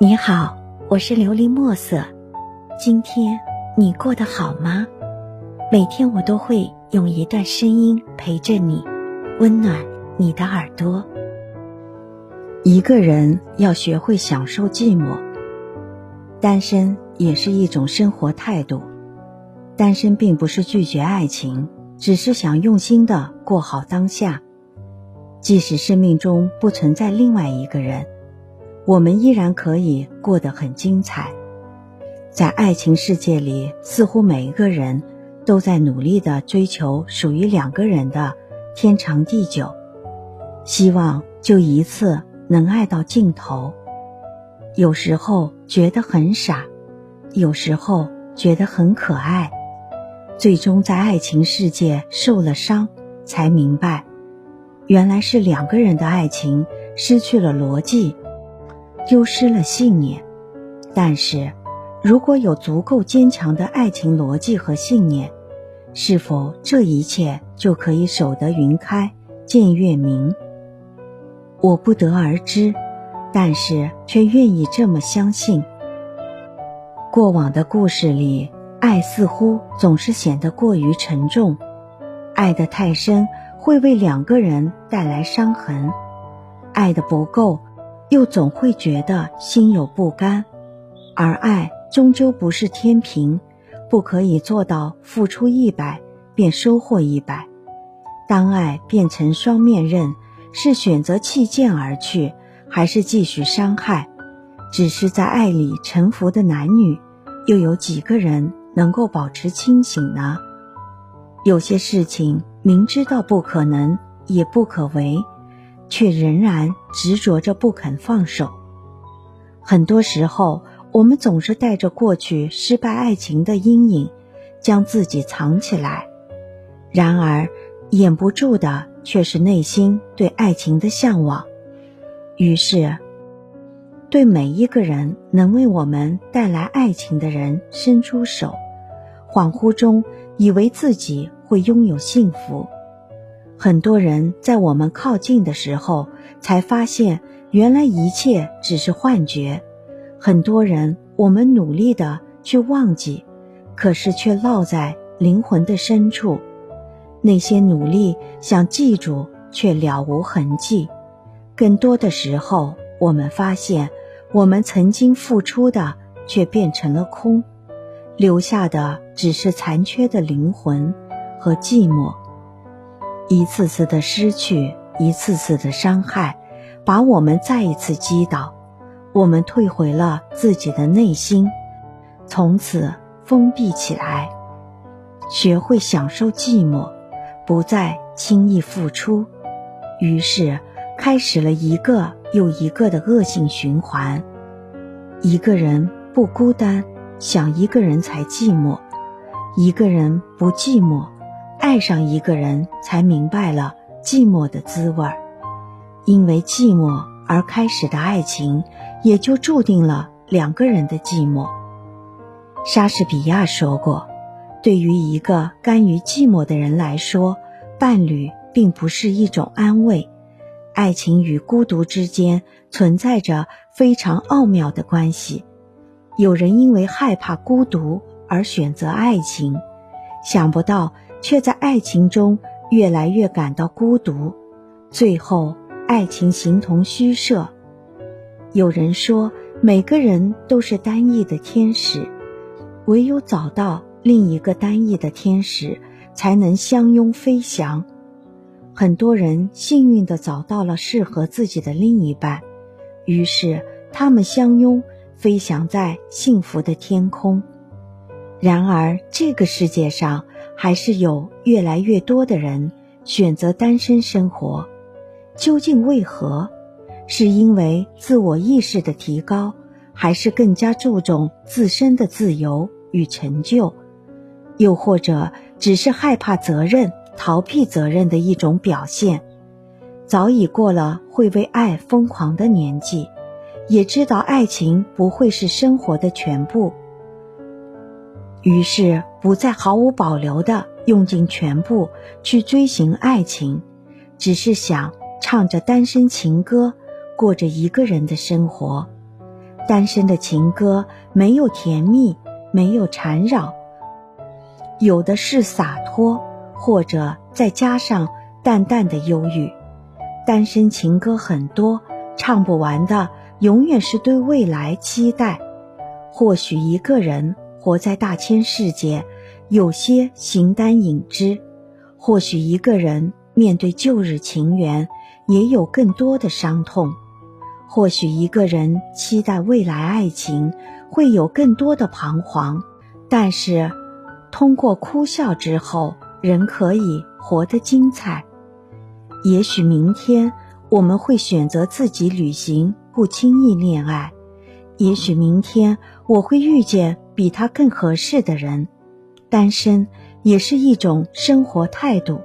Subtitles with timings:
[0.00, 0.56] 你好，
[0.88, 2.04] 我是琉璃墨色。
[2.78, 3.36] 今天
[3.76, 4.86] 你过得好吗？
[5.72, 8.84] 每天我都会用一段声音陪着你，
[9.40, 9.84] 温暖
[10.16, 11.04] 你的耳朵。
[12.62, 15.18] 一个人要学会享受寂寞，
[16.40, 18.80] 单身也是一种生活态度。
[19.76, 24.42] 单身并不是拒绝爱情，只是想用心的过好当下。
[25.40, 28.06] 即使生命中不存在另外一个人。
[28.88, 31.30] 我们依然可以过得很精彩，
[32.30, 35.02] 在爱情世界里，似乎每一个人
[35.44, 38.32] 都在努力的追求属于两个人的
[38.74, 39.74] 天长地久，
[40.64, 43.74] 希望就一次能爱到尽头。
[44.74, 46.64] 有时候觉得很傻，
[47.34, 49.50] 有时候觉得很可爱，
[50.38, 52.88] 最终在爱情世界受了伤，
[53.26, 54.06] 才明白，
[54.86, 56.64] 原来是两个人的爱情
[56.96, 58.16] 失去了逻辑。
[59.08, 60.22] 丢失了信念，
[60.94, 61.50] 但是，
[62.02, 65.30] 如果有足够坚强的爱情逻辑和信念，
[65.94, 69.10] 是否这一切就可以守得云开
[69.46, 70.34] 见月明？
[71.62, 72.74] 我不得而知，
[73.32, 75.64] 但是却愿意这么相信。
[77.10, 81.56] 过往的故事里，爱似乎总是显得过于沉重，
[82.34, 83.26] 爱得太深
[83.56, 85.90] 会为两个人带来伤痕，
[86.74, 87.60] 爱的不够。
[88.10, 90.44] 又总会觉得心有不甘，
[91.14, 93.40] 而爱终究不是天平，
[93.90, 96.00] 不可以做到付出一百
[96.34, 97.46] 便收获一百。
[98.28, 100.14] 当爱变成双面刃，
[100.52, 102.32] 是选择弃剑而去，
[102.68, 104.08] 还是继续伤害？
[104.72, 106.98] 只是在爱里沉浮的男女，
[107.46, 110.38] 又有几个人能够保持清醒呢？
[111.44, 115.16] 有些事情明知道不可能，也不可为。
[115.88, 118.50] 却仍然执着着不肯放手。
[119.60, 124.10] 很多时候，我们总是带着过去失败爱情的阴影，
[124.60, 126.06] 将自己藏起来。
[126.90, 127.48] 然而，
[127.90, 131.44] 掩不住的却是内心对爱情的向往。
[132.36, 132.96] 于是，
[134.10, 138.54] 对每一个人能为我们带来爱情的人伸出手，
[139.30, 140.02] 恍惚中
[140.38, 142.66] 以为自己会拥有幸福。
[143.60, 146.06] 很多人在我们靠近的时候，
[146.40, 147.18] 才发现
[147.50, 149.60] 原来一切只是幻觉。
[150.20, 153.24] 很多人，我们努力的去忘记，
[153.74, 156.38] 可是却落在灵魂的深处。
[157.20, 160.88] 那些努力想记住，却了无痕迹。
[161.56, 163.90] 更多的时候，我们发现，
[164.32, 165.96] 我们曾经付出的
[166.28, 167.42] 却变成了空，
[168.16, 170.94] 留下的只是残缺的灵魂
[171.40, 172.14] 和寂寞。
[173.28, 176.38] 一次次的失去，一次次的伤害，
[176.84, 178.54] 把我们再一次击倒。
[179.12, 181.50] 我们退回了自己的内心，
[182.26, 182.94] 从此
[183.24, 184.30] 封闭起来，
[185.30, 186.90] 学会享受寂寞，
[187.46, 189.26] 不再轻易付出。
[190.00, 190.58] 于是，
[190.96, 194.22] 开始了一个又一个的恶性循环。
[195.20, 196.84] 一个人不孤单，
[197.18, 198.78] 想一个人才寂寞；
[199.56, 201.04] 一个人不寂寞。
[201.58, 205.16] 爱上一个人，才明白了寂寞的滋味儿。
[206.06, 208.62] 因为寂寞而开始的爱情，
[209.02, 211.48] 也就注定了两个人的寂寞。
[212.64, 214.08] 莎士比亚说过
[214.62, 217.36] ：“对于一个甘于寂寞的人来说，
[217.78, 220.08] 伴侣并不是一种安慰。
[220.74, 225.44] 爱情与孤独之间存在着非常奥妙的关系。
[226.16, 229.56] 有人因为害怕孤独而选择爱情，
[230.24, 232.38] 想不到。”却在爱情中
[232.70, 234.34] 越来越感到孤独，
[234.90, 235.54] 最后
[235.86, 237.48] 爱情形同虚设。
[238.52, 242.08] 有人说，每个人都是单翼的天使，
[242.86, 245.80] 唯有找到另一个单翼的天使，
[246.14, 247.84] 才能相拥飞翔。
[248.74, 252.40] 很多人幸运地找到了适合自己的另一半，
[253.04, 254.82] 于是他们相拥
[255.16, 257.42] 飞翔在幸福的天空。
[258.40, 260.24] 然而，这个世界上
[260.60, 262.72] 还是有越来越多的人
[263.04, 264.68] 选择单身生活，
[265.36, 266.50] 究竟为何？
[267.06, 269.54] 是因为自我意识的提高，
[269.92, 273.72] 还是更加注重自身的自由与成就？
[274.56, 279.22] 又或者只是害怕责任、逃避责任的一种表现？
[280.06, 283.06] 早已过了会为爱疯狂的年纪，
[283.68, 286.72] 也知道爱情不会是生活的全部。
[288.48, 291.90] 于是，不再毫无保留地用尽全部
[292.22, 293.60] 去追寻爱情，
[294.16, 296.72] 只是想唱着单身情歌，
[297.16, 298.88] 过着一个人的生活。
[299.68, 302.16] 单身的情歌没有甜蜜，
[302.50, 303.52] 没有缠绕，
[304.80, 306.24] 有的是洒脱，
[306.54, 308.08] 或者再加上
[308.42, 309.52] 淡淡的忧郁。
[310.26, 311.82] 单身情歌很多，
[312.16, 313.10] 唱不完的
[313.40, 315.38] 永远是对未来期待。
[316.10, 319.04] 或许一个人活在大千世界，
[319.48, 321.38] 有些形单影只；
[321.96, 324.88] 或许一个人面对旧日情缘，
[325.26, 326.92] 也有更多的伤痛。
[327.68, 330.52] 或许一个人期待未来爱情，
[330.90, 332.62] 会有更多的彷徨，
[333.10, 333.70] 但是，
[334.30, 338.24] 通过哭笑之后，人可以活得精彩。
[339.24, 340.32] 也许明天
[340.70, 344.12] 我们会选择自己旅行，不轻易恋爱；
[344.78, 345.76] 也许明天
[346.06, 348.68] 我会遇见比他更合适的人。
[349.28, 349.88] 单身
[350.22, 352.20] 也是一种生活态度，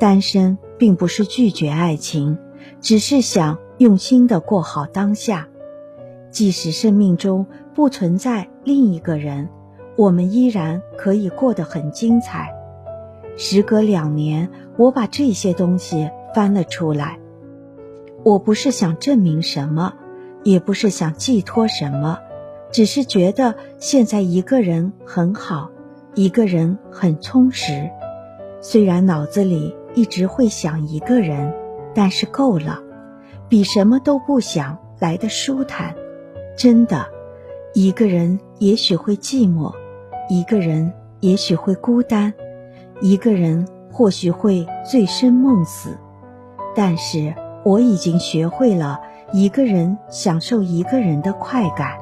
[0.00, 2.38] 单身并不是拒绝爱情，
[2.80, 3.58] 只是想。
[3.78, 5.48] 用心的过好当下，
[6.30, 9.48] 即使生命中不存在另一个人，
[9.96, 12.54] 我们依然可以过得很精彩。
[13.36, 17.18] 时隔两年，我把这些东西翻了出来。
[18.22, 19.94] 我不是想证明什么，
[20.44, 22.20] 也不是想寄托什么，
[22.72, 25.68] 只是觉得现在一个人很好，
[26.14, 27.88] 一个人很充实。
[28.62, 31.52] 虽然脑子里一直会想一个人，
[31.94, 32.80] 但是够了。
[33.48, 35.94] 比什么都不想来的舒坦，
[36.56, 37.04] 真的，
[37.74, 39.70] 一个人也许会寂寞，
[40.30, 40.90] 一个人
[41.20, 42.32] 也许会孤单，
[43.02, 45.98] 一个人或许会醉生梦死，
[46.74, 48.98] 但是我已经学会了
[49.34, 52.01] 一个人享受一个人的快感。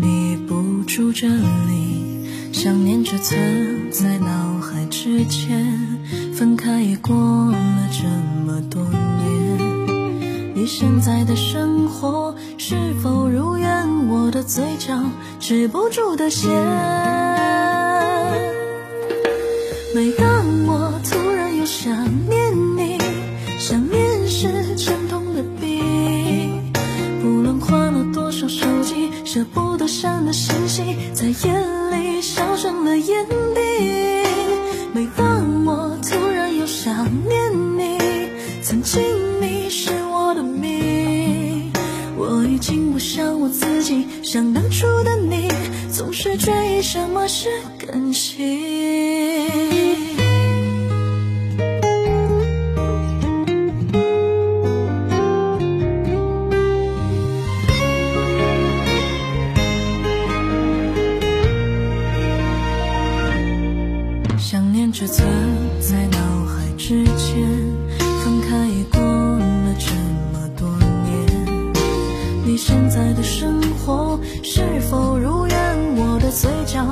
[0.00, 2.52] 你不住这里。
[2.52, 5.98] 想念只存在脑海之间，
[6.34, 8.06] 分开也过了这
[8.44, 10.54] 么多年。
[10.54, 13.88] 你现在的生活是否如愿？
[14.08, 14.98] 我的嘴角
[15.38, 16.50] 止不住的咸。
[19.94, 21.92] 每当我突然又想
[22.28, 22.98] 念你，
[23.58, 26.72] 想念是沉痛的病。
[27.22, 29.59] 不论换了多少手机，舍不
[29.90, 31.34] 上的星星，在夜
[31.90, 33.60] 里烧成了眼底。
[34.94, 37.98] 每当我突然又想念你，
[38.62, 39.02] 曾经
[39.40, 41.72] 你是我的命。
[42.16, 45.48] 我已经不像我自己，像当初的你，
[45.92, 49.79] 总是追忆什么是感情。
[65.10, 65.28] 存
[65.80, 67.42] 在脑海之间，
[67.98, 69.92] 分开已过了这
[70.32, 70.68] 么多
[71.04, 71.72] 年。
[72.44, 75.56] 你现在的生活是否如愿？
[75.96, 76.86] 我的嘴角